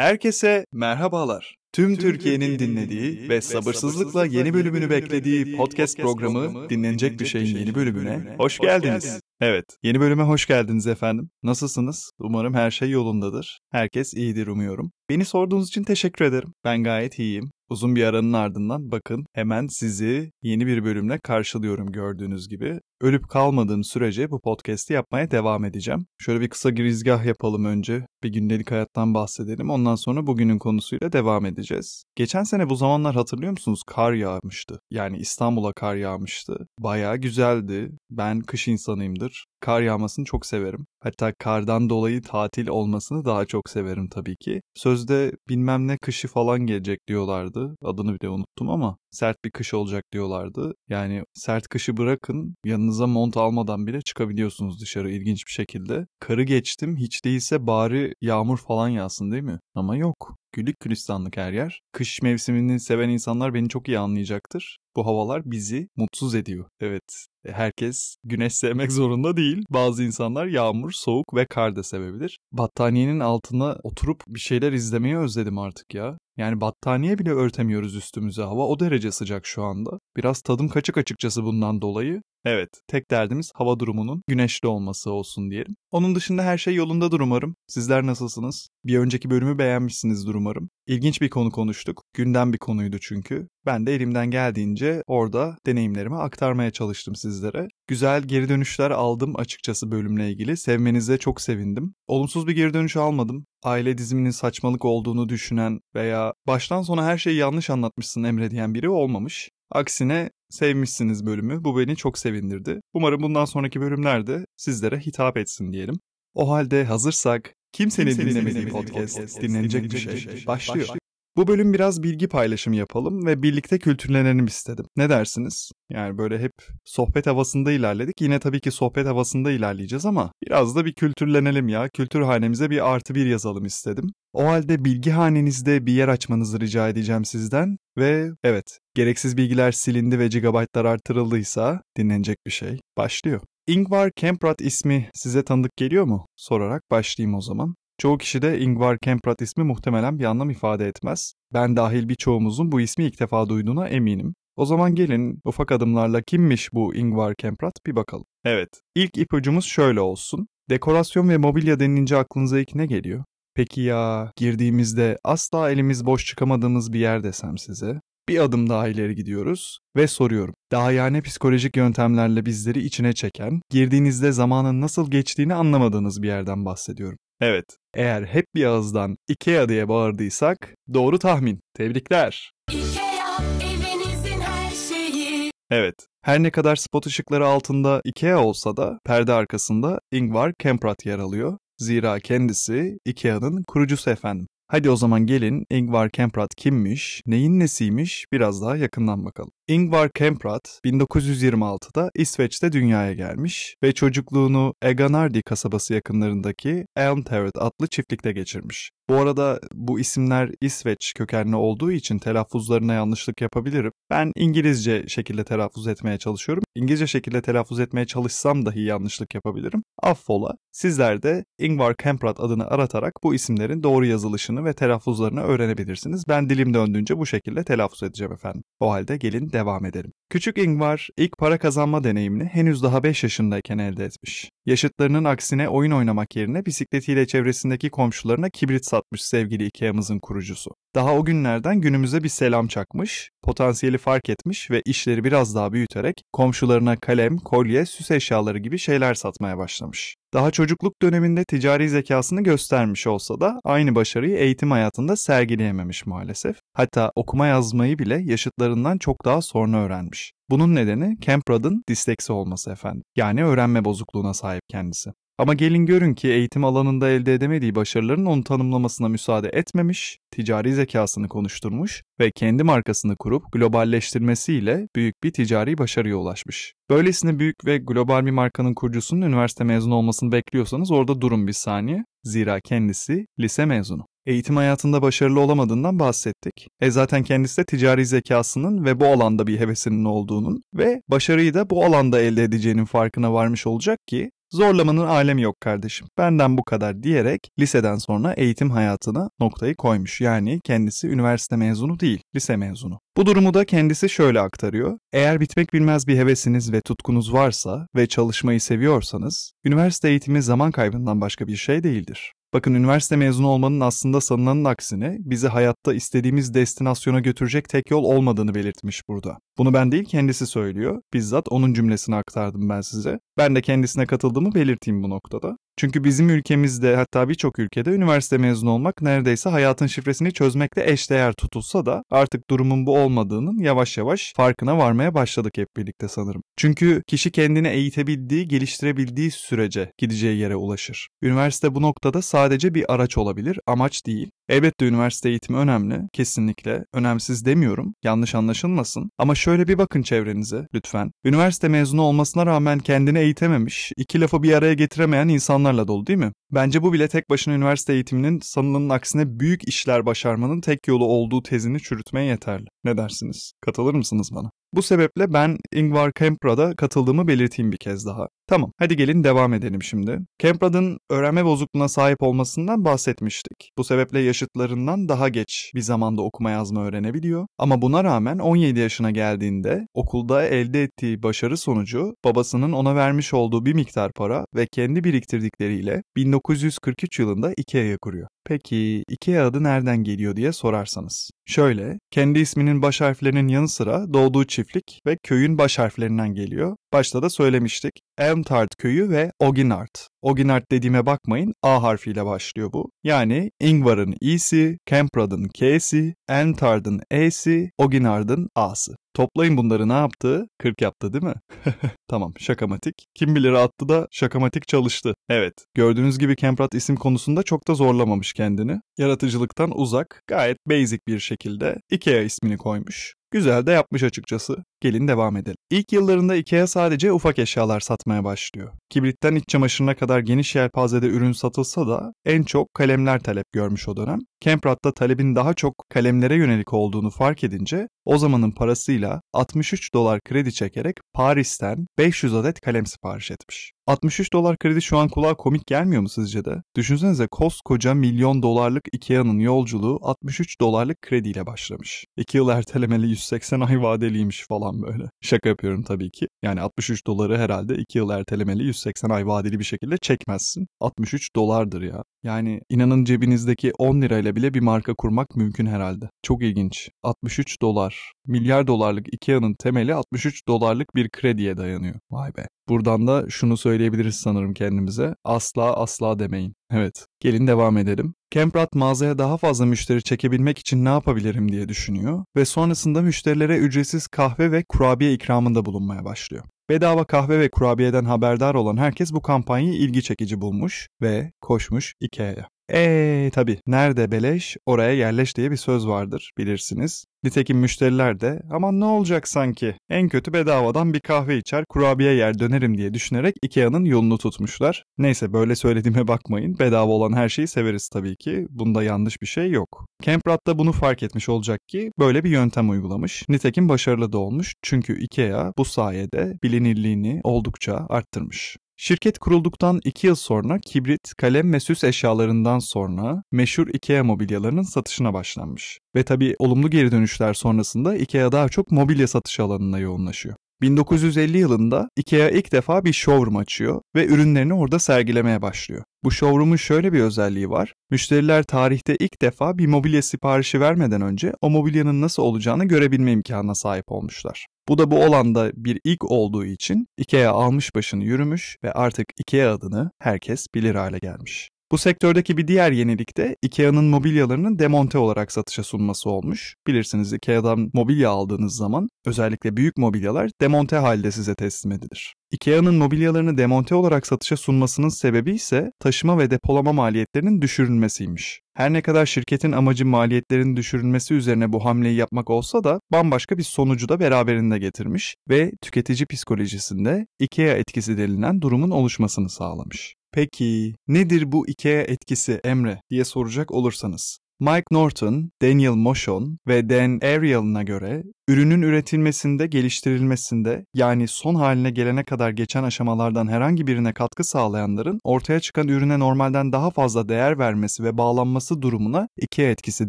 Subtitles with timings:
[0.00, 1.56] Herkese merhabalar.
[1.72, 8.34] Tüm Türkiye'nin dinlediği ve sabırsızlıkla yeni bölümünü beklediği podcast programı Dinlenecek Bir Şeyin yeni bölümüne
[8.38, 9.20] hoş geldiniz.
[9.40, 11.30] Evet, yeni bölüme hoş geldiniz efendim.
[11.42, 12.10] Nasılsınız?
[12.18, 13.60] Umarım her şey yolundadır.
[13.72, 14.92] Herkes iyidir umuyorum.
[15.08, 16.52] Beni sorduğunuz için teşekkür ederim.
[16.64, 17.50] Ben gayet iyiyim.
[17.68, 22.80] Uzun bir aranın ardından bakın hemen sizi yeni bir bölümle karşılıyorum gördüğünüz gibi.
[23.00, 26.06] Ölüp kalmadığım sürece bu podcast'i yapmaya devam edeceğim.
[26.18, 28.06] Şöyle bir kısa girizgah yapalım önce.
[28.22, 29.70] Bir gündelik hayattan bahsedelim.
[29.70, 32.04] Ondan sonra bugünün konusuyla devam edeceğiz.
[32.16, 33.82] Geçen sene bu zamanlar hatırlıyor musunuz?
[33.86, 34.80] Kar yağmıştı.
[34.90, 36.66] Yani İstanbul'a kar yağmıştı.
[36.78, 37.90] Bayağı güzeldi.
[38.10, 39.44] Ben kış insanıyımdır.
[39.60, 40.86] Kar yağmasını çok severim.
[41.00, 44.60] Hatta kardan dolayı tatil olmasını daha çok severim tabii ki.
[44.74, 47.76] Sözde bilmem ne kışı falan gelecek diyorlardı.
[47.82, 50.74] Adını bile unuttum ama sert bir kış olacak diyorlardı.
[50.88, 52.54] Yani sert kışı bırakın
[52.90, 56.06] yanınıza mont almadan bile çıkabiliyorsunuz dışarı ilginç bir şekilde.
[56.20, 59.58] Karı geçtim hiç değilse bari yağmur falan yağsın değil mi?
[59.74, 60.39] Ama yok.
[60.52, 61.80] Güllük gülistanlık her yer.
[61.92, 64.78] Kış mevsimini seven insanlar beni çok iyi anlayacaktır.
[64.96, 66.68] Bu havalar bizi mutsuz ediyor.
[66.80, 69.62] Evet, herkes güneş sevmek zorunda değil.
[69.70, 72.38] Bazı insanlar yağmur, soğuk ve kar da sevebilir.
[72.52, 76.18] Battaniyenin altına oturup bir şeyler izlemeyi özledim artık ya.
[76.36, 79.98] Yani battaniye bile örtemiyoruz üstümüze hava o derece sıcak şu anda.
[80.16, 82.22] Biraz tadım kaçık açıkçası bundan dolayı.
[82.44, 85.76] Evet, tek derdimiz hava durumunun güneşli olması olsun diyelim.
[85.90, 87.56] Onun dışında her şey yolundadır umarım.
[87.66, 88.68] Sizler nasılsınız?
[88.84, 90.70] Bir önceki bölümü beğenmişsinizdir umarım.
[90.86, 92.02] İlginç bir konu konuştuk.
[92.14, 93.48] Gündem bir konuydu çünkü.
[93.66, 97.68] Ben de elimden geldiğince orada deneyimlerimi aktarmaya çalıştım sizlere.
[97.86, 100.56] Güzel geri dönüşler aldım açıkçası bölümle ilgili.
[100.56, 101.94] Sevmenize çok sevindim.
[102.06, 103.46] Olumsuz bir geri dönüş almadım.
[103.62, 108.88] Aile diziminin saçmalık olduğunu düşünen veya baştan sona her şeyi yanlış anlatmışsın Emre diyen biri
[108.88, 109.50] olmamış.
[109.70, 111.64] Aksine sevmişsiniz bölümü.
[111.64, 112.80] Bu beni çok sevindirdi.
[112.94, 116.00] Umarım bundan sonraki bölümlerde sizlere hitap etsin diyelim.
[116.34, 120.88] O halde hazırsak kimsenin, dinlemediği podcast, podcast dinlenecek bir şey, şey başlıyor.
[121.36, 124.86] Bu bölüm biraz bilgi paylaşımı yapalım ve birlikte kültürlenelim istedim.
[124.96, 125.72] Ne dersiniz?
[125.90, 126.52] Yani böyle hep
[126.84, 128.20] sohbet havasında ilerledik.
[128.20, 131.88] Yine tabii ki sohbet havasında ilerleyeceğiz ama biraz da bir kültürlenelim ya.
[131.88, 134.12] Kültür hanemize bir artı bir yazalım istedim.
[134.32, 137.76] O halde bilgi hanenizde bir yer açmanızı rica edeceğim sizden.
[137.98, 143.40] Ve evet, gereksiz bilgiler silindi ve gigabaytlar artırıldıysa dinlenecek bir şey başlıyor.
[143.66, 146.26] Ingvar Kamprad ismi size tanıdık geliyor mu?
[146.36, 147.74] Sorarak başlayayım o zaman.
[147.98, 151.34] Çoğu kişi de Ingvar Kamprad ismi muhtemelen bir anlam ifade etmez.
[151.54, 154.34] Ben dahil birçoğumuzun bu ismi ilk defa duyduğuna eminim.
[154.56, 158.24] O zaman gelin ufak adımlarla kimmiş bu Ingvar Kamprad bir bakalım.
[158.44, 160.46] Evet, ilk ipucumuz şöyle olsun.
[160.70, 163.24] Dekorasyon ve mobilya denilince aklınıza ilk ne geliyor?
[163.54, 168.00] Peki ya girdiğimizde asla elimiz boş çıkamadığımız bir yer desem size?
[168.28, 170.54] Bir adım daha ileri gidiyoruz ve soruyorum.
[170.72, 177.18] Daha yani psikolojik yöntemlerle bizleri içine çeken, girdiğinizde zamanın nasıl geçtiğini anlamadığınız bir yerden bahsediyorum.
[177.40, 177.64] Evet,
[177.94, 181.60] eğer hep bir ağızdan IKEA diye bağırdıysak doğru tahmin.
[181.74, 182.52] Tebrikler.
[182.70, 185.50] IKEA, evinizin her şeyi.
[185.70, 191.18] Evet, her ne kadar spot ışıkları altında IKEA olsa da perde arkasında Ingvar Kamprad yer
[191.18, 191.58] alıyor.
[191.78, 194.46] Zira kendisi IKEA'nın kurucusu efendim.
[194.70, 199.52] Hadi o zaman gelin Ingvar Kamprad kimmiş, neyin nesiymiş biraz daha yakından bakalım.
[199.70, 208.90] Ingvar Kamprad 1926'da İsveç'te dünyaya gelmiş ve çocukluğunu Eganardi kasabası yakınlarındaki Elmteret adlı çiftlikte geçirmiş.
[209.10, 213.92] Bu arada bu isimler İsveç kökenli olduğu için telaffuzlarına yanlışlık yapabilirim.
[214.10, 216.64] Ben İngilizce şekilde telaffuz etmeye çalışıyorum.
[216.74, 219.82] İngilizce şekilde telaffuz etmeye çalışsam dahi yanlışlık yapabilirim.
[220.02, 220.52] Affola.
[220.72, 226.24] Sizler de Ingvar Kamprad adını aratarak bu isimlerin doğru yazılışını ve telaffuzlarını öğrenebilirsiniz.
[226.28, 228.62] Ben dilim döndüğünce bu şekilde telaffuz edeceğim efendim.
[228.80, 230.12] O halde gelin devam edelim.
[230.30, 234.50] Küçük Ingvar ilk para kazanma deneyimini henüz daha 5 yaşındayken elde etmiş.
[234.66, 240.70] Yaşıtlarının aksine oyun oynamak yerine bisikletiyle çevresindeki komşularına kibrit satmış sevgili Ikea'mızın kurucusu.
[240.94, 246.22] Daha o günlerden günümüze bir selam çakmış, potansiyeli fark etmiş ve işleri biraz daha büyüterek
[246.32, 250.16] komşularına kalem, kolye, süs eşyaları gibi şeyler satmaya başlamış.
[250.34, 256.56] Daha çocukluk döneminde ticari zekasını göstermiş olsa da aynı başarıyı eğitim hayatında sergileyememiş maalesef.
[256.74, 260.32] Hatta okuma yazmayı bile yaşıtlarından çok daha sonra öğrenmiş.
[260.50, 263.02] Bunun nedeni Camprad'ın disleksi olması efendim.
[263.16, 265.10] Yani öğrenme bozukluğuna sahip kendisi.
[265.40, 271.28] Ama gelin görün ki eğitim alanında elde edemediği başarıların onu tanımlamasına müsaade etmemiş, ticari zekasını
[271.28, 276.74] konuşturmuş ve kendi markasını kurup globalleştirmesiyle büyük bir ticari başarıya ulaşmış.
[276.90, 282.04] Böylesine büyük ve global bir markanın kurucusunun üniversite mezunu olmasını bekliyorsanız orada durun bir saniye.
[282.24, 284.06] Zira kendisi lise mezunu.
[284.26, 286.68] Eğitim hayatında başarılı olamadığından bahsettik.
[286.80, 291.70] E zaten kendisi de ticari zekasının ve bu alanda bir hevesinin olduğunun ve başarıyı da
[291.70, 296.06] bu alanda elde edeceğinin farkına varmış olacak ki Zorlamanın alemi yok kardeşim.
[296.18, 300.20] Benden bu kadar diyerek liseden sonra eğitim hayatına noktayı koymuş.
[300.20, 303.00] Yani kendisi üniversite mezunu değil, lise mezunu.
[303.16, 304.98] Bu durumu da kendisi şöyle aktarıyor.
[305.12, 311.20] Eğer bitmek bilmez bir hevesiniz ve tutkunuz varsa ve çalışmayı seviyorsanız, üniversite eğitimi zaman kaybından
[311.20, 312.32] başka bir şey değildir.
[312.54, 318.54] Bakın üniversite mezunu olmanın aslında sanılanın aksine bizi hayatta istediğimiz destinasyona götürecek tek yol olmadığını
[318.54, 319.38] belirtmiş burada.
[319.58, 321.00] Bunu ben değil kendisi söylüyor.
[321.14, 323.18] Bizzat onun cümlesini aktardım ben size.
[323.38, 325.56] Ben de kendisine katıldığımı belirteyim bu noktada.
[325.76, 331.86] Çünkü bizim ülkemizde hatta birçok ülkede üniversite mezunu olmak neredeyse hayatın şifresini çözmekle eşdeğer tutulsa
[331.86, 336.42] da artık durumun bu olmadığının yavaş yavaş farkına varmaya başladık hep birlikte sanırım.
[336.56, 341.08] Çünkü kişi kendini eğitebildiği, geliştirebildiği sürece gideceği yere ulaşır.
[341.22, 342.39] Üniversite bu noktada sadece
[342.74, 344.30] bir araç olabilir, amaç değil.
[344.50, 346.84] Elbette üniversite eğitimi önemli, kesinlikle.
[346.94, 349.10] Önemsiz demiyorum, yanlış anlaşılmasın.
[349.18, 351.10] Ama şöyle bir bakın çevrenize lütfen.
[351.24, 356.32] Üniversite mezunu olmasına rağmen kendini eğitememiş, iki lafı bir araya getiremeyen insanlarla dolu değil mi?
[356.50, 361.42] Bence bu bile tek başına üniversite eğitiminin sanılanın aksine büyük işler başarmanın tek yolu olduğu
[361.42, 362.66] tezini çürütmeye yeterli.
[362.84, 363.52] Ne dersiniz?
[363.60, 364.50] Katılır mısınız bana?
[364.72, 368.28] Bu sebeple ben Ingvar Kemprad'a katıldığımı belirteyim bir kez daha.
[368.46, 370.18] Tamam, hadi gelin devam edelim şimdi.
[370.38, 373.70] Kemprad'ın öğrenme bozukluğuna sahip olmasından bahsetmiştik.
[373.78, 377.46] Bu sebeple yaşıtlarından daha geç bir zamanda okuma yazma öğrenebiliyor.
[377.58, 383.66] Ama buna rağmen 17 yaşına geldiğinde okulda elde ettiği başarı sonucu babasının ona vermiş olduğu
[383.66, 388.28] bir miktar para ve kendi biriktirdikleriyle 1943 yılında IKEA kuruyor.
[388.44, 391.30] Peki IKEA adı nereden geliyor diye sorarsanız.
[391.46, 396.76] Şöyle, kendi isminin baş harflerinin yanı sıra doğduğu çiftlik ve köyün baş harflerinden geliyor.
[396.92, 397.92] Başta da söylemiştik.
[398.18, 400.08] Elmtart köyü ve Oginart.
[400.22, 402.90] Oginart dediğime bakmayın A harfiyle başlıyor bu.
[403.04, 408.96] Yani Ingvar'ın İ'si, Kemprad'ın K'si, Elmtart'ın E'si, Oginard'ın A'sı.
[409.14, 410.46] Toplayın bunları ne yaptı?
[410.58, 411.34] 40 yaptı değil mi?
[412.08, 412.94] tamam şakamatik.
[413.14, 415.14] Kim bilir attı da şakamatik çalıştı.
[415.28, 418.80] Evet gördüğünüz gibi Kemprad isim konusunda çok da zorlamamış kendini.
[418.98, 423.14] Yaratıcılıktan uzak gayet basic bir şekilde Ikea ismini koymuş.
[423.32, 424.64] Güzel de yapmış açıkçası.
[424.80, 425.56] Gelin devam edelim.
[425.70, 428.72] İlk yıllarında IKEA sadece ufak eşyalar satmaya başlıyor.
[428.88, 433.96] Kibritten iç çamaşırına kadar geniş yelpazede ürün satılsa da en çok kalemler talep görmüş o
[433.96, 434.18] dönem.
[434.40, 440.52] Kemprat'ta talebin daha çok kalemlere yönelik olduğunu fark edince o zamanın parasıyla 63 dolar kredi
[440.52, 443.72] çekerek Paris'ten 500 adet kalem sipariş etmiş.
[443.90, 446.62] 63 dolar kredi şu an kulağa komik gelmiyor mu sizce de?
[446.76, 452.04] Düşünsenize koskoca milyon dolarlık Ikea'nın yolculuğu 63 dolarlık krediyle başlamış.
[452.16, 455.04] 2 yıl ertelemeli 180 ay vadeliymiş falan böyle.
[455.20, 456.28] Şaka yapıyorum tabii ki.
[456.42, 460.66] Yani 63 doları herhalde 2 yıl ertelemeli 180 ay vadeli bir şekilde çekmezsin.
[460.80, 462.02] 63 dolardır ya.
[462.22, 466.10] Yani inanın cebinizdeki 10 lirayla bile bir marka kurmak mümkün herhalde.
[466.22, 466.90] Çok ilginç.
[467.02, 468.12] 63 dolar.
[468.26, 471.94] Milyar dolarlık Ikea'nın temeli 63 dolarlık bir krediye dayanıyor.
[472.10, 472.46] Vay be.
[472.70, 475.14] Buradan da şunu söyleyebiliriz sanırım kendimize.
[475.24, 476.54] Asla asla demeyin.
[476.72, 478.14] Evet, gelin devam edelim.
[478.30, 484.06] Kemprat mağazaya daha fazla müşteri çekebilmek için ne yapabilirim diye düşünüyor ve sonrasında müşterilere ücretsiz
[484.06, 486.44] kahve ve kurabiye ikramında bulunmaya başlıyor.
[486.70, 492.48] Bedava kahve ve kurabiyeden haberdar olan herkes bu kampanyayı ilgi çekici bulmuş ve koşmuş Ikea'ya.
[492.72, 497.04] Eee tabi nerede beleş oraya yerleş diye bir söz vardır bilirsiniz.
[497.24, 502.38] Nitekim müşteriler de aman ne olacak sanki en kötü bedavadan bir kahve içer kurabiye yer
[502.38, 504.84] dönerim diye düşünerek Ikea'nın yolunu tutmuşlar.
[504.98, 509.50] Neyse böyle söylediğime bakmayın bedava olan her şeyi severiz tabii ki bunda yanlış bir şey
[509.50, 509.84] yok.
[510.02, 513.24] Kemprat da bunu fark etmiş olacak ki böyle bir yöntem uygulamış.
[513.28, 518.56] Nitekim başarılı da olmuş çünkü Ikea bu sayede bilinirliğini oldukça arttırmış.
[518.82, 525.14] Şirket kurulduktan 2 yıl sonra kibrit, kalem ve süs eşyalarından sonra meşhur IKEA mobilyalarının satışına
[525.14, 525.78] başlanmış.
[525.96, 530.34] Ve tabi olumlu geri dönüşler sonrasında IKEA daha çok mobilya satış alanına yoğunlaşıyor.
[530.62, 535.84] 1950 yılında IKEA ilk defa bir showroom açıyor ve ürünlerini orada sergilemeye başlıyor.
[536.04, 537.72] Bu showroom'un şöyle bir özelliği var.
[537.90, 543.54] Müşteriler tarihte ilk defa bir mobilya siparişi vermeden önce o mobilyanın nasıl olacağını görebilme imkanına
[543.54, 544.46] sahip olmuşlar.
[544.70, 549.54] Bu da bu olanda bir ilk olduğu için IKEA almış başını yürümüş ve artık IKEA
[549.54, 551.50] adını herkes bilir hale gelmiş.
[551.72, 556.56] Bu sektördeki bir diğer yenilik de IKEA'nın mobilyalarının demonte olarak satışa sunması olmuş.
[556.66, 562.14] Bilirsiniz IKEA'dan mobilya aldığınız zaman özellikle büyük mobilyalar demonte halde size teslim edilir.
[562.30, 568.40] IKEA'nın mobilyalarını demonte olarak satışa sunmasının sebebi ise taşıma ve depolama maliyetlerinin düşürülmesiymiş.
[568.54, 573.42] Her ne kadar şirketin amacı maliyetlerin düşürülmesi üzerine bu hamleyi yapmak olsa da bambaşka bir
[573.42, 579.99] sonucu da beraberinde getirmiş ve tüketici psikolojisinde IKEA etkisi denilen durumun oluşmasını sağlamış.
[580.12, 584.18] Peki nedir bu IKEA etkisi Emre diye soracak olursanız.
[584.40, 592.04] Mike Norton, Daniel Moshon ve Dan Ariely'na göre ürünün üretilmesinde, geliştirilmesinde yani son haline gelene
[592.04, 597.84] kadar geçen aşamalardan herhangi birine katkı sağlayanların ortaya çıkan ürüne normalden daha fazla değer vermesi
[597.84, 599.88] ve bağlanması durumuna IKEA etkisi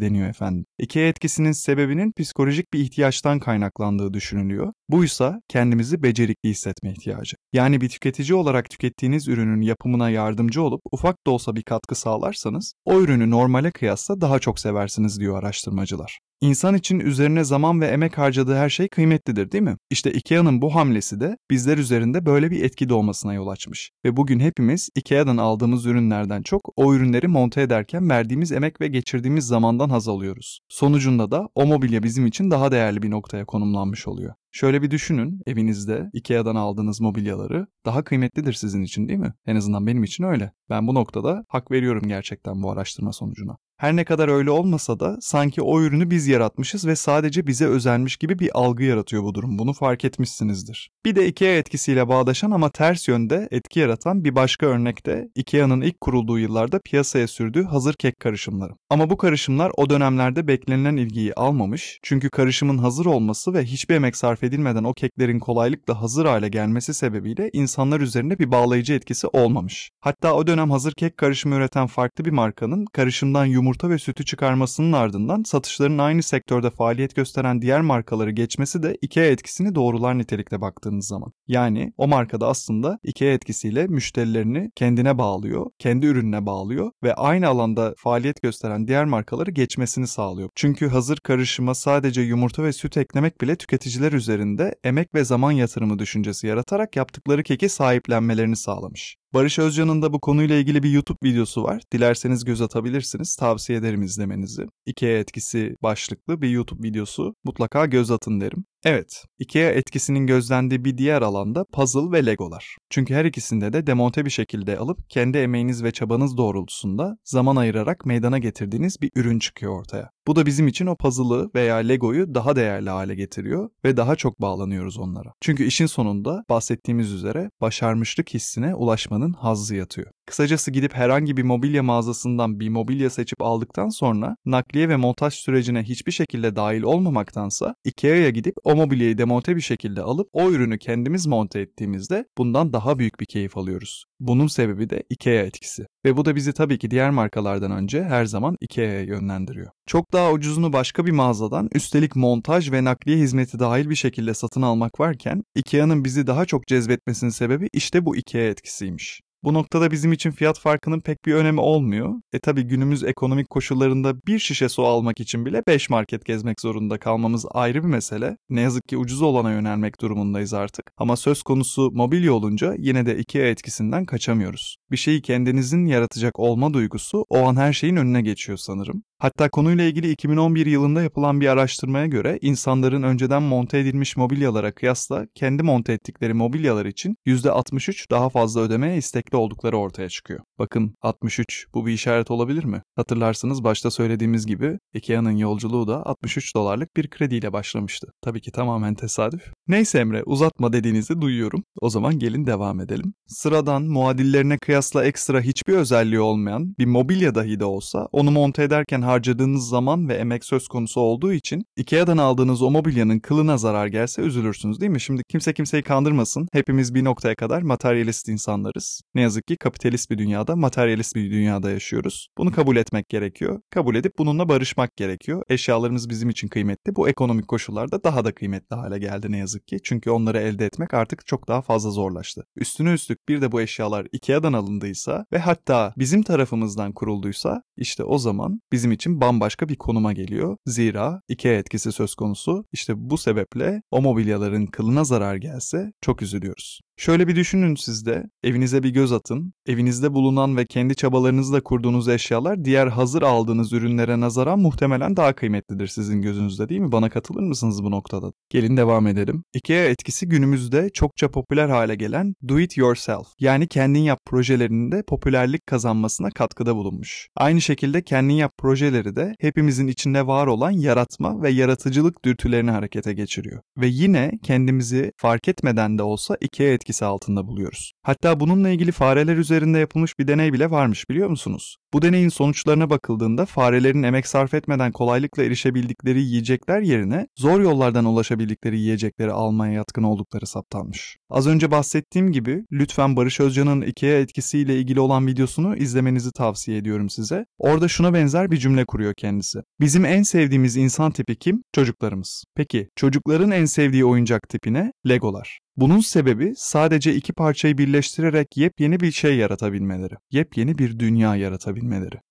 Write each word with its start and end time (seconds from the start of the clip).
deniyor 0.00 0.28
efendim. 0.28 0.64
IKEA 0.78 1.08
etkisinin 1.08 1.52
sebebinin 1.52 2.12
psikolojik 2.18 2.72
bir 2.72 2.78
ihtiyaçtan 2.78 3.38
kaynaklandığı 3.38 4.14
düşünülüyor. 4.14 4.72
Buysa 4.92 5.40
kendimizi 5.48 6.02
becerikli 6.02 6.48
hissetme 6.48 6.92
ihtiyacı. 6.92 7.36
Yani 7.52 7.80
bir 7.80 7.88
tüketici 7.88 8.34
olarak 8.34 8.70
tükettiğiniz 8.70 9.28
ürünün 9.28 9.60
yapımına 9.60 10.10
yardımcı 10.10 10.62
olup 10.62 10.80
ufak 10.92 11.26
da 11.26 11.30
olsa 11.30 11.56
bir 11.56 11.62
katkı 11.62 11.94
sağlarsanız 11.94 12.74
o 12.84 13.00
ürünü 13.00 13.30
normale 13.30 13.70
kıyasla 13.70 14.20
daha 14.20 14.38
çok 14.38 14.60
seversiniz 14.60 15.20
diyor 15.20 15.38
araştırmacılar. 15.38 16.18
İnsan 16.42 16.74
için 16.74 17.00
üzerine 17.00 17.44
zaman 17.44 17.80
ve 17.80 17.86
emek 17.86 18.18
harcadığı 18.18 18.56
her 18.56 18.68
şey 18.68 18.88
kıymetlidir 18.88 19.52
değil 19.52 19.64
mi? 19.64 19.76
İşte 19.90 20.12
IKEA'nın 20.12 20.62
bu 20.62 20.74
hamlesi 20.74 21.20
de 21.20 21.36
bizler 21.50 21.78
üzerinde 21.78 22.26
böyle 22.26 22.50
bir 22.50 22.64
etki 22.64 22.88
doğmasına 22.88 23.34
yol 23.34 23.48
açmış. 23.48 23.90
Ve 24.04 24.16
bugün 24.16 24.40
hepimiz 24.40 24.88
IKEA'dan 24.96 25.36
aldığımız 25.36 25.86
ürünlerden 25.86 26.42
çok 26.42 26.72
o 26.76 26.94
ürünleri 26.94 27.28
monte 27.28 27.62
ederken 27.62 28.10
verdiğimiz 28.10 28.52
emek 28.52 28.80
ve 28.80 28.88
geçirdiğimiz 28.88 29.46
zamandan 29.46 29.88
haz 29.90 30.08
alıyoruz. 30.08 30.60
Sonucunda 30.68 31.30
da 31.30 31.48
o 31.54 31.66
mobilya 31.66 32.02
bizim 32.02 32.26
için 32.26 32.50
daha 32.50 32.72
değerli 32.72 33.02
bir 33.02 33.10
noktaya 33.10 33.44
konumlanmış 33.44 34.08
oluyor. 34.08 34.34
Şöyle 34.52 34.82
bir 34.82 34.90
düşünün, 34.90 35.42
evinizde 35.46 36.10
IKEA'dan 36.12 36.56
aldığınız 36.56 37.00
mobilyaları 37.00 37.66
daha 37.86 38.04
kıymetlidir 38.04 38.52
sizin 38.52 38.82
için 38.82 39.08
değil 39.08 39.18
mi? 39.18 39.32
En 39.46 39.56
azından 39.56 39.86
benim 39.86 40.04
için 40.04 40.24
öyle. 40.24 40.52
Ben 40.70 40.86
bu 40.86 40.94
noktada 40.94 41.44
hak 41.48 41.70
veriyorum 41.70 42.08
gerçekten 42.08 42.62
bu 42.62 42.70
araştırma 42.70 43.12
sonucuna. 43.12 43.56
Her 43.82 43.96
ne 43.96 44.04
kadar 44.04 44.28
öyle 44.28 44.50
olmasa 44.50 45.00
da 45.00 45.16
sanki 45.20 45.62
o 45.62 45.80
ürünü 45.80 46.10
biz 46.10 46.26
yaratmışız 46.26 46.86
ve 46.86 46.96
sadece 46.96 47.46
bize 47.46 47.66
özenmiş 47.66 48.16
gibi 48.16 48.38
bir 48.38 48.50
algı 48.54 48.84
yaratıyor 48.84 49.22
bu 49.22 49.34
durum. 49.34 49.58
Bunu 49.58 49.72
fark 49.72 50.04
etmişsinizdir. 50.04 50.90
Bir 51.04 51.16
de 51.16 51.26
IKEA 51.26 51.58
etkisiyle 51.58 52.08
bağdaşan 52.08 52.50
ama 52.50 52.70
ters 52.70 53.08
yönde 53.08 53.48
etki 53.50 53.80
yaratan 53.80 54.24
bir 54.24 54.34
başka 54.34 54.66
örnek 54.66 55.06
de 55.06 55.28
IKEA'nın 55.34 55.80
ilk 55.80 56.00
kurulduğu 56.00 56.38
yıllarda 56.38 56.80
piyasaya 56.84 57.26
sürdüğü 57.26 57.64
hazır 57.64 57.94
kek 57.94 58.20
karışımları. 58.20 58.72
Ama 58.90 59.10
bu 59.10 59.16
karışımlar 59.16 59.72
o 59.76 59.90
dönemlerde 59.90 60.48
beklenilen 60.48 60.96
ilgiyi 60.96 61.34
almamış 61.34 61.98
çünkü 62.02 62.30
karışımın 62.30 62.78
hazır 62.78 63.06
olması 63.06 63.54
ve 63.54 63.64
hiçbir 63.64 63.94
emek 63.94 64.16
sarf 64.16 64.42
edilmeden 64.42 64.84
o 64.84 64.92
keklerin 64.92 65.38
kolaylıkla 65.38 66.02
hazır 66.02 66.26
hale 66.26 66.48
gelmesi 66.48 66.94
sebebiyle 66.94 67.50
insanlar 67.52 68.00
üzerinde 68.00 68.38
bir 68.38 68.50
bağlayıcı 68.50 68.92
etkisi 68.92 69.26
olmamış. 69.26 69.90
Hatta 70.00 70.34
o 70.34 70.46
dönem 70.46 70.70
hazır 70.70 70.92
kek 70.92 71.16
karışımı 71.16 71.54
üreten 71.54 71.86
farklı 71.86 72.24
bir 72.24 72.30
markanın 72.30 72.84
karışımdan 72.92 73.44
yumurta 73.44 73.71
ve 73.90 73.98
sütü 73.98 74.24
çıkarmasının 74.24 74.92
ardından 74.92 75.42
satışların 75.42 75.98
aynı 75.98 76.22
sektörde 76.22 76.70
faaliyet 76.70 77.16
gösteren 77.16 77.62
diğer 77.62 77.80
markaları 77.80 78.30
geçmesi 78.30 78.82
de 78.82 78.96
IKEA 79.02 79.26
etkisini 79.26 79.74
doğrular 79.74 80.18
nitelikte 80.18 80.60
baktığınız 80.60 81.06
zaman. 81.06 81.32
Yani 81.46 81.92
o 81.96 82.08
markada 82.08 82.48
aslında 82.48 82.98
IKEA 83.02 83.32
etkisiyle 83.32 83.86
müşterilerini 83.86 84.70
kendine 84.74 85.18
bağlıyor, 85.18 85.66
kendi 85.78 86.06
ürününe 86.06 86.46
bağlıyor 86.46 86.90
ve 87.02 87.14
aynı 87.14 87.48
alanda 87.48 87.94
faaliyet 87.98 88.42
gösteren 88.42 88.86
diğer 88.88 89.04
markaları 89.04 89.50
geçmesini 89.50 90.06
sağlıyor. 90.06 90.48
Çünkü 90.54 90.88
hazır 90.88 91.16
karışıma 91.16 91.74
sadece 91.74 92.20
yumurta 92.20 92.64
ve 92.64 92.72
süt 92.72 92.96
eklemek 92.96 93.40
bile 93.40 93.56
tüketiciler 93.56 94.12
üzerinde 94.12 94.74
emek 94.84 95.14
ve 95.14 95.24
zaman 95.24 95.52
yatırımı 95.52 95.98
düşüncesi 95.98 96.46
yaratarak 96.46 96.96
yaptıkları 96.96 97.42
keki 97.42 97.68
sahiplenmelerini 97.68 98.56
sağlamış. 98.56 99.21
Barış 99.34 99.58
Özcan'ın 99.58 100.02
da 100.02 100.12
bu 100.12 100.20
konuyla 100.20 100.56
ilgili 100.56 100.82
bir 100.82 100.90
YouTube 100.90 101.18
videosu 101.24 101.62
var. 101.62 101.82
Dilerseniz 101.92 102.44
göz 102.44 102.60
atabilirsiniz. 102.60 103.36
Tavsiye 103.36 103.78
ederim 103.78 104.02
izlemenizi. 104.02 104.66
IKEA 104.86 105.18
etkisi 105.18 105.76
başlıklı 105.82 106.42
bir 106.42 106.48
YouTube 106.48 106.88
videosu. 106.88 107.34
Mutlaka 107.44 107.86
göz 107.86 108.10
atın 108.10 108.40
derim. 108.40 108.64
Evet, 108.84 109.24
IKEA 109.38 109.70
etkisinin 109.70 110.26
gözlendiği 110.26 110.84
bir 110.84 110.98
diğer 110.98 111.22
alanda 111.22 111.64
puzzle 111.72 112.12
ve 112.12 112.26
legolar. 112.26 112.76
Çünkü 112.90 113.14
her 113.14 113.24
ikisinde 113.24 113.72
de 113.72 113.86
demonte 113.86 114.24
bir 114.24 114.30
şekilde 114.30 114.78
alıp 114.78 115.10
kendi 115.10 115.38
emeğiniz 115.38 115.84
ve 115.84 115.90
çabanız 115.90 116.36
doğrultusunda 116.36 117.16
zaman 117.24 117.56
ayırarak 117.56 118.06
meydana 118.06 118.38
getirdiğiniz 118.38 119.02
bir 119.02 119.10
ürün 119.16 119.38
çıkıyor 119.38 119.80
ortaya. 119.80 120.10
Bu 120.26 120.36
da 120.36 120.46
bizim 120.46 120.68
için 120.68 120.86
o 120.86 120.96
puzzle'ı 120.96 121.50
veya 121.54 121.76
legoyu 121.76 122.34
daha 122.34 122.56
değerli 122.56 122.90
hale 122.90 123.14
getiriyor 123.14 123.70
ve 123.84 123.96
daha 123.96 124.16
çok 124.16 124.40
bağlanıyoruz 124.40 124.98
onlara. 124.98 125.32
Çünkü 125.40 125.64
işin 125.64 125.86
sonunda 125.86 126.44
bahsettiğimiz 126.48 127.12
üzere 127.12 127.50
başarmışlık 127.60 128.34
hissine 128.34 128.74
ulaşmanın 128.74 129.32
hazzı 129.32 129.74
yatıyor. 129.76 130.08
Kısacası 130.26 130.70
gidip 130.70 130.94
herhangi 130.94 131.36
bir 131.36 131.42
mobilya 131.42 131.82
mağazasından 131.82 132.60
bir 132.60 132.68
mobilya 132.68 133.10
seçip 133.10 133.42
aldıktan 133.42 133.88
sonra 133.88 134.36
nakliye 134.44 134.88
ve 134.88 134.96
montaj 134.96 135.34
sürecine 135.34 135.82
hiçbir 135.82 136.12
şekilde 136.12 136.56
dahil 136.56 136.82
olmamaktansa 136.82 137.74
IKEA'ya 137.84 138.30
gidip 138.30 138.54
o 138.72 138.76
mobilyayı 138.76 139.18
demonte 139.18 139.56
bir 139.56 139.60
şekilde 139.60 140.02
alıp 140.02 140.28
o 140.32 140.50
ürünü 140.50 140.78
kendimiz 140.78 141.26
monte 141.26 141.60
ettiğimizde 141.60 142.24
bundan 142.38 142.72
daha 142.72 142.98
büyük 142.98 143.20
bir 143.20 143.26
keyif 143.26 143.56
alıyoruz. 143.56 144.04
Bunun 144.20 144.46
sebebi 144.46 144.90
de 144.90 145.02
IKEA 145.10 145.42
etkisi. 145.42 145.86
Ve 146.04 146.16
bu 146.16 146.24
da 146.24 146.36
bizi 146.36 146.52
tabii 146.52 146.78
ki 146.78 146.90
diğer 146.90 147.10
markalardan 147.10 147.70
önce 147.70 148.04
her 148.04 148.24
zaman 148.24 148.56
IKEA'ya 148.60 149.02
yönlendiriyor. 149.02 149.70
Çok 149.86 150.12
daha 150.12 150.32
ucuzunu 150.32 150.72
başka 150.72 151.06
bir 151.06 151.12
mağazadan 151.12 151.68
üstelik 151.74 152.16
montaj 152.16 152.72
ve 152.72 152.84
nakliye 152.84 153.18
hizmeti 153.18 153.58
dahil 153.58 153.90
bir 153.90 153.94
şekilde 153.94 154.34
satın 154.34 154.62
almak 154.62 155.00
varken 155.00 155.42
IKEA'nın 155.54 156.04
bizi 156.04 156.26
daha 156.26 156.44
çok 156.44 156.66
cezbetmesinin 156.66 157.30
sebebi 157.30 157.68
işte 157.72 158.06
bu 158.06 158.16
IKEA 158.16 158.48
etkisiymiş. 158.48 159.20
Bu 159.44 159.54
noktada 159.54 159.90
bizim 159.90 160.12
için 160.12 160.30
fiyat 160.30 160.58
farkının 160.58 161.00
pek 161.00 161.24
bir 161.26 161.34
önemi 161.34 161.60
olmuyor. 161.60 162.14
E 162.32 162.38
tabi 162.38 162.62
günümüz 162.62 163.04
ekonomik 163.04 163.50
koşullarında 163.50 164.14
bir 164.26 164.38
şişe 164.38 164.68
su 164.68 164.86
almak 164.86 165.20
için 165.20 165.46
bile 165.46 165.62
5 165.66 165.90
market 165.90 166.24
gezmek 166.24 166.60
zorunda 166.60 166.98
kalmamız 166.98 167.46
ayrı 167.50 167.82
bir 167.82 167.88
mesele. 167.88 168.36
Ne 168.50 168.60
yazık 168.60 168.88
ki 168.88 168.96
ucuz 168.96 169.22
olana 169.22 169.52
yönelmek 169.52 170.00
durumundayız 170.00 170.54
artık. 170.54 170.92
Ama 170.96 171.16
söz 171.16 171.42
konusu 171.42 171.90
mobilya 171.92 172.32
olunca 172.32 172.74
yine 172.78 173.06
de 173.06 173.18
IKEA 173.18 173.46
etkisinden 173.46 174.04
kaçamıyoruz. 174.04 174.76
Bir 174.92 174.96
şeyi 174.96 175.22
kendinizin 175.22 175.86
yaratacak 175.86 176.38
olma 176.38 176.74
duygusu 176.74 177.24
o 177.28 177.38
an 177.46 177.56
her 177.56 177.72
şeyin 177.72 177.96
önüne 177.96 178.22
geçiyor 178.22 178.58
sanırım. 178.58 179.02
Hatta 179.22 179.48
konuyla 179.50 179.84
ilgili 179.84 180.10
2011 180.10 180.66
yılında 180.66 181.02
yapılan 181.02 181.40
bir 181.40 181.48
araştırmaya 181.48 182.06
göre 182.06 182.38
insanların 182.40 183.02
önceden 183.02 183.42
monte 183.42 183.78
edilmiş 183.78 184.16
mobilyalara 184.16 184.72
kıyasla 184.74 185.26
kendi 185.34 185.62
monte 185.62 185.92
ettikleri 185.92 186.34
mobilyalar 186.34 186.86
için 186.86 187.16
%63 187.26 188.10
daha 188.10 188.28
fazla 188.28 188.60
ödemeye 188.60 188.96
istekli 188.96 189.36
oldukları 189.36 189.76
ortaya 189.76 190.08
çıkıyor. 190.08 190.40
Bakın 190.58 190.94
63 191.02 191.66
bu 191.74 191.86
bir 191.86 191.92
işaret 191.92 192.30
olabilir 192.30 192.64
mi? 192.64 192.82
Hatırlarsınız 192.96 193.64
başta 193.64 193.90
söylediğimiz 193.90 194.46
gibi 194.46 194.78
IKEA'nın 194.94 195.36
yolculuğu 195.36 195.88
da 195.88 196.06
63 196.06 196.54
dolarlık 196.56 196.96
bir 196.96 197.10
krediyle 197.10 197.52
başlamıştı. 197.52 198.06
Tabii 198.22 198.40
ki 198.40 198.50
tamamen 198.50 198.94
tesadüf. 198.94 199.52
Neyse 199.68 199.98
Emre 199.98 200.22
uzatma 200.22 200.72
dediğinizi 200.72 201.20
duyuyorum. 201.20 201.64
O 201.80 201.90
zaman 201.90 202.18
gelin 202.18 202.46
devam 202.46 202.80
edelim. 202.80 203.14
Sıradan 203.26 203.82
muadillerine 203.82 204.58
kıyasla 204.82 205.04
ekstra 205.04 205.40
hiçbir 205.40 205.72
özelliği 205.72 206.20
olmayan 206.20 206.74
bir 206.78 206.86
mobilya 206.86 207.34
dahi 207.34 207.60
de 207.60 207.64
olsa 207.64 208.08
onu 208.12 208.30
monte 208.30 208.62
ederken 208.62 209.02
harcadığınız 209.02 209.68
zaman 209.68 210.08
ve 210.08 210.14
emek 210.14 210.44
söz 210.44 210.68
konusu 210.68 211.00
olduğu 211.00 211.32
için 211.32 211.62
IKEA'dan 211.76 212.18
aldığınız 212.18 212.62
o 212.62 212.70
mobilyanın 212.70 213.18
kılına 213.18 213.58
zarar 213.58 213.86
gelse 213.86 214.22
üzülürsünüz 214.22 214.80
değil 214.80 214.92
mi? 214.92 215.00
Şimdi 215.00 215.22
kimse 215.28 215.54
kimseyi 215.54 215.82
kandırmasın. 215.82 216.48
Hepimiz 216.52 216.94
bir 216.94 217.04
noktaya 217.04 217.34
kadar 217.34 217.62
materyalist 217.62 218.28
insanlarız. 218.28 219.00
Ne 219.14 219.20
yazık 219.20 219.46
ki 219.46 219.56
kapitalist 219.56 220.10
bir 220.10 220.18
dünyada, 220.18 220.56
materyalist 220.56 221.14
bir 221.16 221.30
dünyada 221.30 221.70
yaşıyoruz. 221.70 222.28
Bunu 222.38 222.52
kabul 222.52 222.76
etmek 222.76 223.08
gerekiyor. 223.08 223.60
Kabul 223.70 223.94
edip 223.94 224.12
bununla 224.18 224.48
barışmak 224.48 224.96
gerekiyor. 224.96 225.42
Eşyalarımız 225.48 226.08
bizim 226.08 226.30
için 226.30 226.48
kıymetli. 226.48 226.96
Bu 226.96 227.08
ekonomik 227.08 227.48
koşullarda 227.48 228.04
daha 228.04 228.24
da 228.24 228.34
kıymetli 228.34 228.76
hale 228.76 228.98
geldi 228.98 229.26
ne 229.30 229.38
yazık 229.38 229.66
ki. 229.66 229.76
Çünkü 229.84 230.10
onları 230.10 230.38
elde 230.38 230.66
etmek 230.66 230.94
artık 230.94 231.26
çok 231.26 231.48
daha 231.48 231.62
fazla 231.62 231.90
zorlaştı. 231.90 232.44
Üstüne 232.56 232.92
üstlük 232.92 233.28
bir 233.28 233.40
de 233.40 233.52
bu 233.52 233.60
eşyalar 233.60 234.06
IKEA'dan 234.12 234.52
alındıysa 234.72 235.26
ve 235.32 235.38
hatta 235.38 235.94
bizim 235.98 236.22
tarafımızdan 236.22 236.92
kurulduysa 236.92 237.62
işte 237.76 238.04
o 238.04 238.18
zaman 238.18 238.60
bizim 238.72 238.92
için 238.92 239.20
bambaşka 239.20 239.68
bir 239.68 239.76
konuma 239.76 240.12
geliyor. 240.12 240.56
Zira 240.66 241.20
IKEA 241.28 241.58
etkisi 241.58 241.92
söz 241.92 242.14
konusu. 242.14 242.64
İşte 242.72 242.92
bu 242.96 243.18
sebeple 243.18 243.82
o 243.90 244.02
mobilyaların 244.02 244.66
kılına 244.66 245.04
zarar 245.04 245.36
gelse 245.36 245.92
çok 246.00 246.22
üzülüyoruz. 246.22 246.80
Şöyle 246.96 247.28
bir 247.28 247.36
düşünün 247.36 247.74
siz 247.74 248.06
de, 248.06 248.24
evinize 248.42 248.82
bir 248.82 248.90
göz 248.90 249.12
atın. 249.12 249.52
Evinizde 249.66 250.14
bulunan 250.14 250.56
ve 250.56 250.66
kendi 250.66 250.94
çabalarınızla 250.94 251.62
kurduğunuz 251.62 252.08
eşyalar 252.08 252.64
diğer 252.64 252.86
hazır 252.86 253.22
aldığınız 253.22 253.72
ürünlere 253.72 254.20
nazaran 254.20 254.58
muhtemelen 254.58 255.16
daha 255.16 255.32
kıymetlidir 255.32 255.86
sizin 255.86 256.22
gözünüzde 256.22 256.68
değil 256.68 256.80
mi? 256.80 256.92
Bana 256.92 257.10
katılır 257.10 257.42
mısınız 257.42 257.84
bu 257.84 257.90
noktada? 257.90 258.32
Gelin 258.50 258.76
devam 258.76 259.06
edelim. 259.06 259.44
IKEA 259.54 259.84
etkisi 259.84 260.28
günümüzde 260.28 260.90
çokça 260.94 261.30
popüler 261.30 261.68
hale 261.68 261.94
gelen 261.94 262.34
do 262.48 262.60
it 262.60 262.76
yourself 262.76 263.26
yani 263.40 263.68
kendin 263.68 264.00
yap 264.00 264.18
projelerinin 264.26 264.92
de 264.92 265.02
popülerlik 265.08 265.66
kazanmasına 265.66 266.30
katkıda 266.30 266.76
bulunmuş. 266.76 267.28
Aynı 267.36 267.60
şekilde 267.60 268.02
kendin 268.02 268.34
yap 268.34 268.52
projeleri 268.58 269.16
de 269.16 269.34
hepimizin 269.40 269.88
içinde 269.88 270.26
var 270.26 270.46
olan 270.46 270.70
yaratma 270.70 271.42
ve 271.42 271.50
yaratıcılık 271.50 272.24
dürtülerini 272.24 272.70
harekete 272.70 273.12
geçiriyor. 273.12 273.60
Ve 273.78 273.86
yine 273.86 274.30
kendimizi 274.42 275.12
fark 275.16 275.48
etmeden 275.48 275.98
de 275.98 276.02
olsa 276.02 276.36
IKEA 276.40 276.81
etkisi 276.82 277.04
altında 277.04 277.46
buluyoruz. 277.46 277.92
Hatta 278.02 278.40
bununla 278.40 278.68
ilgili 278.68 278.92
fareler 278.92 279.36
üzerinde 279.36 279.78
yapılmış 279.78 280.18
bir 280.18 280.28
deney 280.28 280.52
bile 280.52 280.70
varmış 280.70 281.10
biliyor 281.10 281.28
musunuz? 281.28 281.76
Bu 281.92 282.02
deneyin 282.02 282.28
sonuçlarına 282.28 282.90
bakıldığında 282.90 283.46
farelerin 283.46 284.02
emek 284.02 284.26
sarf 284.26 284.54
etmeden 284.54 284.92
kolaylıkla 284.92 285.44
erişebildikleri 285.44 286.22
yiyecekler 286.22 286.80
yerine 286.80 287.26
zor 287.36 287.60
yollardan 287.60 288.04
ulaşabildikleri 288.04 288.80
yiyecekleri 288.80 289.32
almaya 289.32 289.72
yatkın 289.72 290.02
oldukları 290.02 290.46
saptanmış. 290.46 291.16
Az 291.30 291.46
önce 291.46 291.70
bahsettiğim 291.70 292.32
gibi 292.32 292.64
lütfen 292.72 293.16
Barış 293.16 293.40
Özcan'ın 293.40 293.82
IKEA 293.82 294.18
etkisiyle 294.18 294.78
ilgili 294.78 295.00
olan 295.00 295.26
videosunu 295.26 295.76
izlemenizi 295.76 296.32
tavsiye 296.32 296.78
ediyorum 296.78 297.10
size. 297.10 297.44
Orada 297.58 297.88
şuna 297.88 298.14
benzer 298.14 298.50
bir 298.50 298.56
cümle 298.56 298.84
kuruyor 298.84 299.14
kendisi. 299.14 299.58
Bizim 299.80 300.04
en 300.04 300.22
sevdiğimiz 300.22 300.76
insan 300.76 301.12
tipi 301.12 301.36
kim? 301.36 301.62
Çocuklarımız. 301.72 302.44
Peki 302.56 302.88
çocukların 302.96 303.50
en 303.50 303.64
sevdiği 303.64 304.04
oyuncak 304.04 304.48
tipi 304.48 304.72
ne? 304.72 304.92
Legolar. 305.08 305.58
Bunun 305.76 306.00
sebebi 306.00 306.52
sadece 306.56 307.14
iki 307.14 307.32
parçayı 307.32 307.78
birleştirerek 307.78 308.56
yepyeni 308.56 309.00
bir 309.00 309.12
şey 309.12 309.36
yaratabilmeleri, 309.36 310.14
yepyeni 310.30 310.78
bir 310.78 310.98
dünya 310.98 311.36
yaratabilmeleri. 311.36 311.81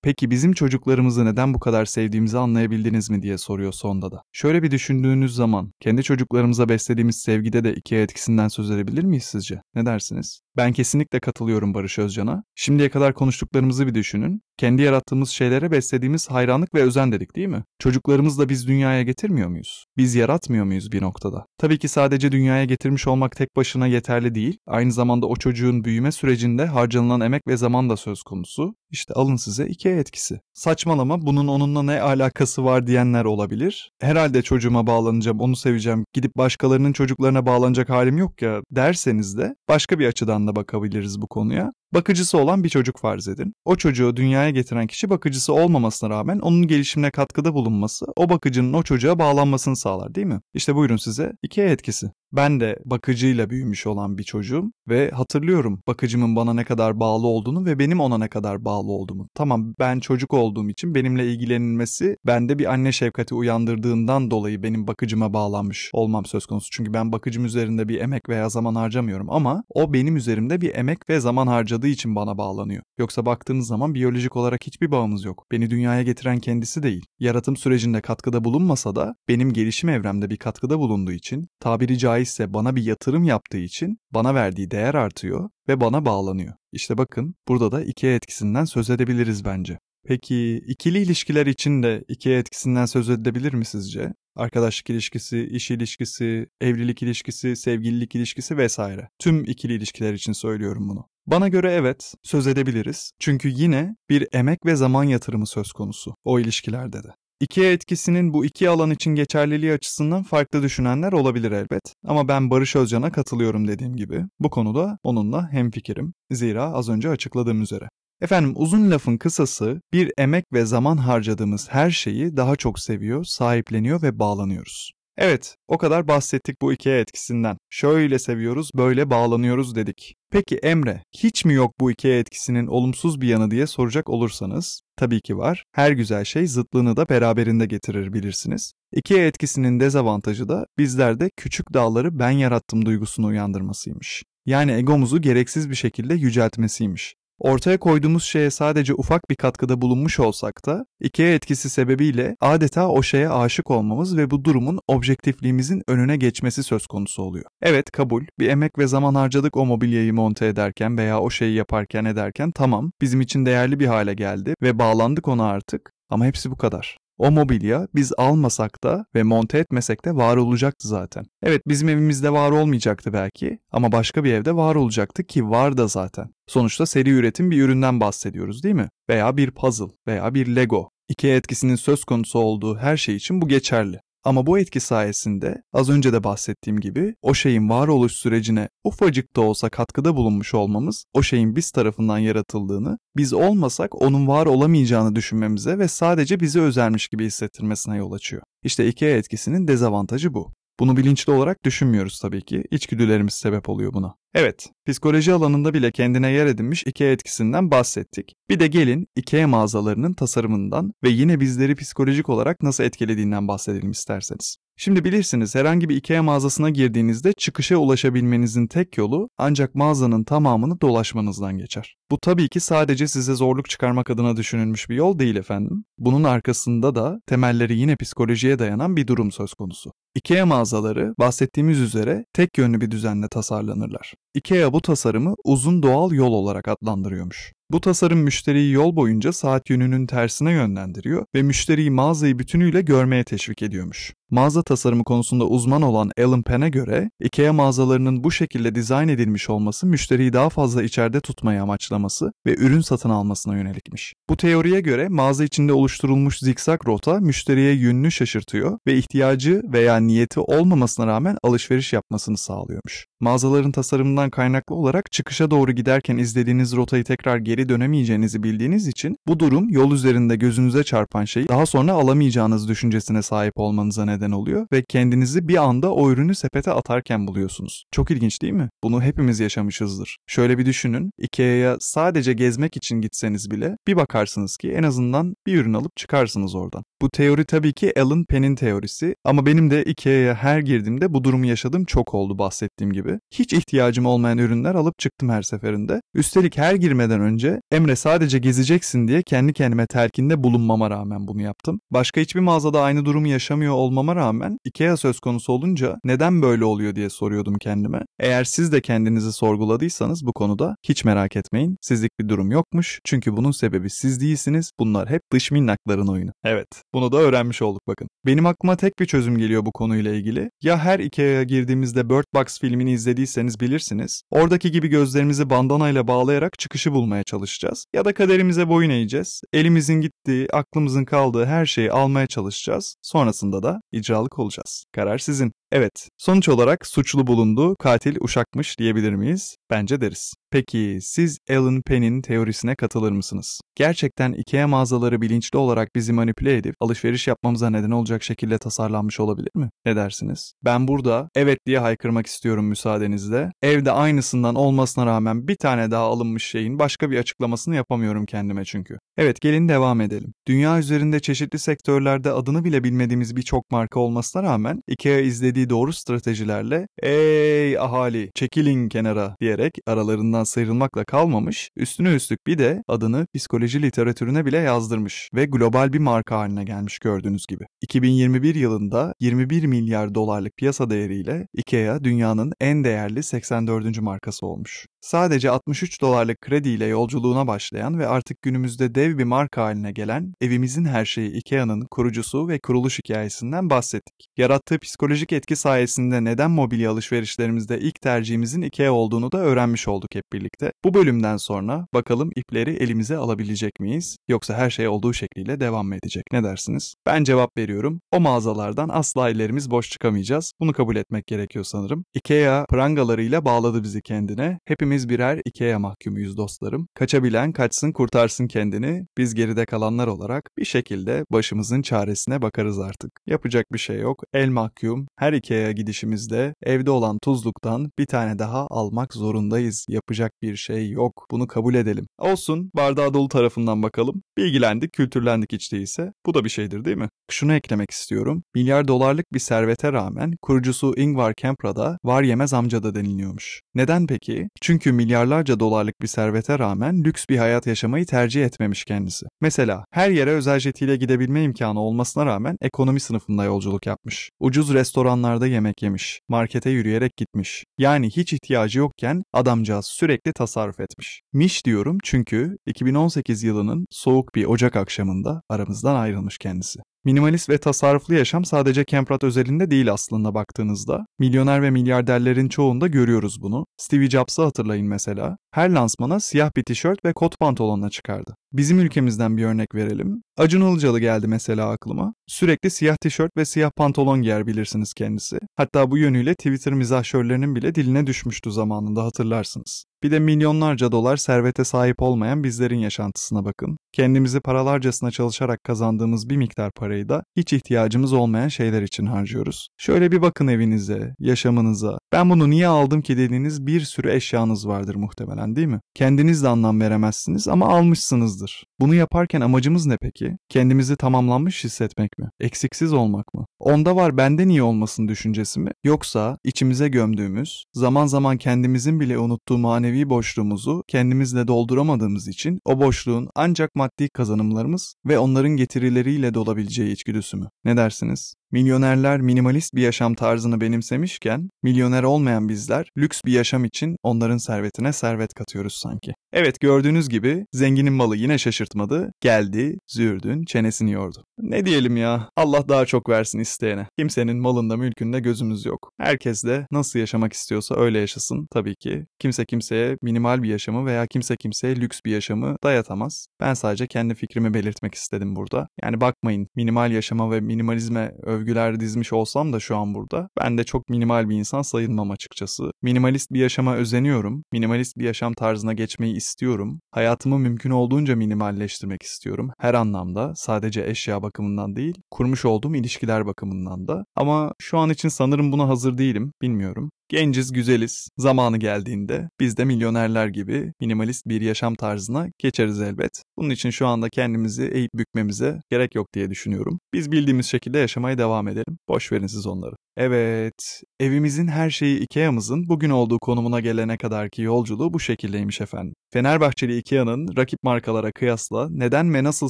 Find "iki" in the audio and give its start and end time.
7.74-7.96, 29.68-29.90, 51.44-51.62, 87.84-88.08, 92.08-92.32, 108.46-108.70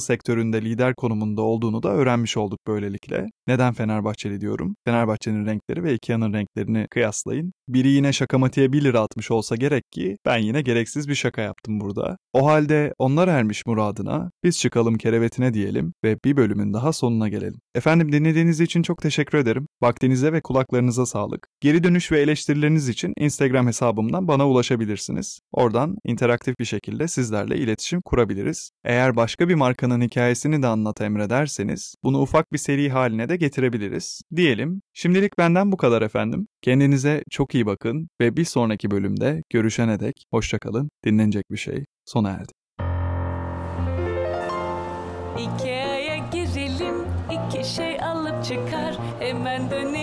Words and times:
sektöründe 0.00 0.62
lider 0.62 0.94
konumunda 0.94 1.42
olduğunu 1.42 1.82
da 1.82 1.88
öğrenmiş 1.88 2.36
olduk 2.36 2.58
böylelikle. 2.66 3.26
Neden 3.46 3.74
Fenerbahçeli 3.74 4.40
diyorum? 4.40 4.74
Fenerbahçe'nin 4.84 5.46
renkleri 5.46 5.82
ve 5.84 5.94
Ikea'nın 5.94 6.32
renklerini 6.32 6.86
kıyaslayın. 6.90 7.52
Biri 7.72 7.88
yine 7.88 8.12
şakamatiğe 8.12 8.72
1 8.72 8.84
lira 8.84 9.00
atmış 9.00 9.30
olsa 9.30 9.56
gerek 9.56 9.92
ki 9.92 10.16
ben 10.26 10.38
yine 10.38 10.62
gereksiz 10.62 11.08
bir 11.08 11.14
şaka 11.14 11.42
yaptım 11.42 11.80
burada. 11.80 12.18
O 12.32 12.46
halde 12.46 12.94
onlar 12.98 13.28
ermiş 13.28 13.66
muradına, 13.66 14.30
biz 14.44 14.58
çıkalım 14.58 14.98
kerevetine 14.98 15.54
diyelim 15.54 15.92
ve 16.04 16.16
bir 16.24 16.36
bölümün 16.36 16.72
daha 16.72 16.92
sonuna 16.92 17.28
gelelim. 17.28 17.60
Efendim 17.74 18.12
dinlediğiniz 18.12 18.60
için 18.60 18.82
çok 18.82 19.02
teşekkür 19.02 19.38
ederim. 19.38 19.66
Vaktinize 19.82 20.32
ve 20.32 20.40
kulaklarınıza 20.40 21.06
sağlık. 21.06 21.48
Geri 21.60 21.84
dönüş 21.84 22.12
ve 22.12 22.20
eleştirileriniz 22.20 22.88
için 22.88 23.12
Instagram 23.18 23.66
hesabımdan 23.66 24.28
bana 24.28 24.48
ulaşabilirsiniz. 24.48 25.40
Oradan 25.52 25.96
interaktif 26.04 26.58
bir 26.58 26.64
şekilde 26.64 27.08
sizlerle 27.08 27.56
iletişim 27.56 28.00
kurabiliriz. 28.00 28.70
Eğer 28.84 29.16
başka 29.16 29.48
bir 29.48 29.54
markanın 29.54 30.00
hikayesini 30.00 30.62
de 30.62 30.66
anlat 30.66 31.00
emrederseniz 31.00 31.94
bunu 32.04 32.20
ufak 32.20 32.52
bir 32.52 32.58
seri 32.58 32.90
haline 32.90 33.28
de 33.28 33.36
getirebiliriz. 33.36 34.22
Diyelim. 34.36 34.82
Şimdilik 34.94 35.38
benden 35.38 35.72
bu 35.72 35.76
kadar 35.76 36.02
efendim. 36.02 36.46
Kendinize 36.62 37.22
çok 37.30 37.54
iyi 37.54 37.61
bakın 37.66 38.08
ve 38.20 38.36
bir 38.36 38.44
sonraki 38.44 38.90
bölümde 38.90 39.42
görüşene 39.50 40.00
dek 40.00 40.24
hoşçakalın. 40.30 40.90
Dinlenecek 41.04 41.50
bir 41.50 41.56
şey 41.56 41.84
sona 42.04 42.30
erdi. 42.30 42.52
Ikea'ya 45.38 46.16
girelim, 46.16 46.96
iki 47.30 47.68
şey 47.68 48.00
alıp 48.00 48.44
çıkar. 48.44 48.98
Hemen 49.20 49.70
yeniledim. 49.70 50.01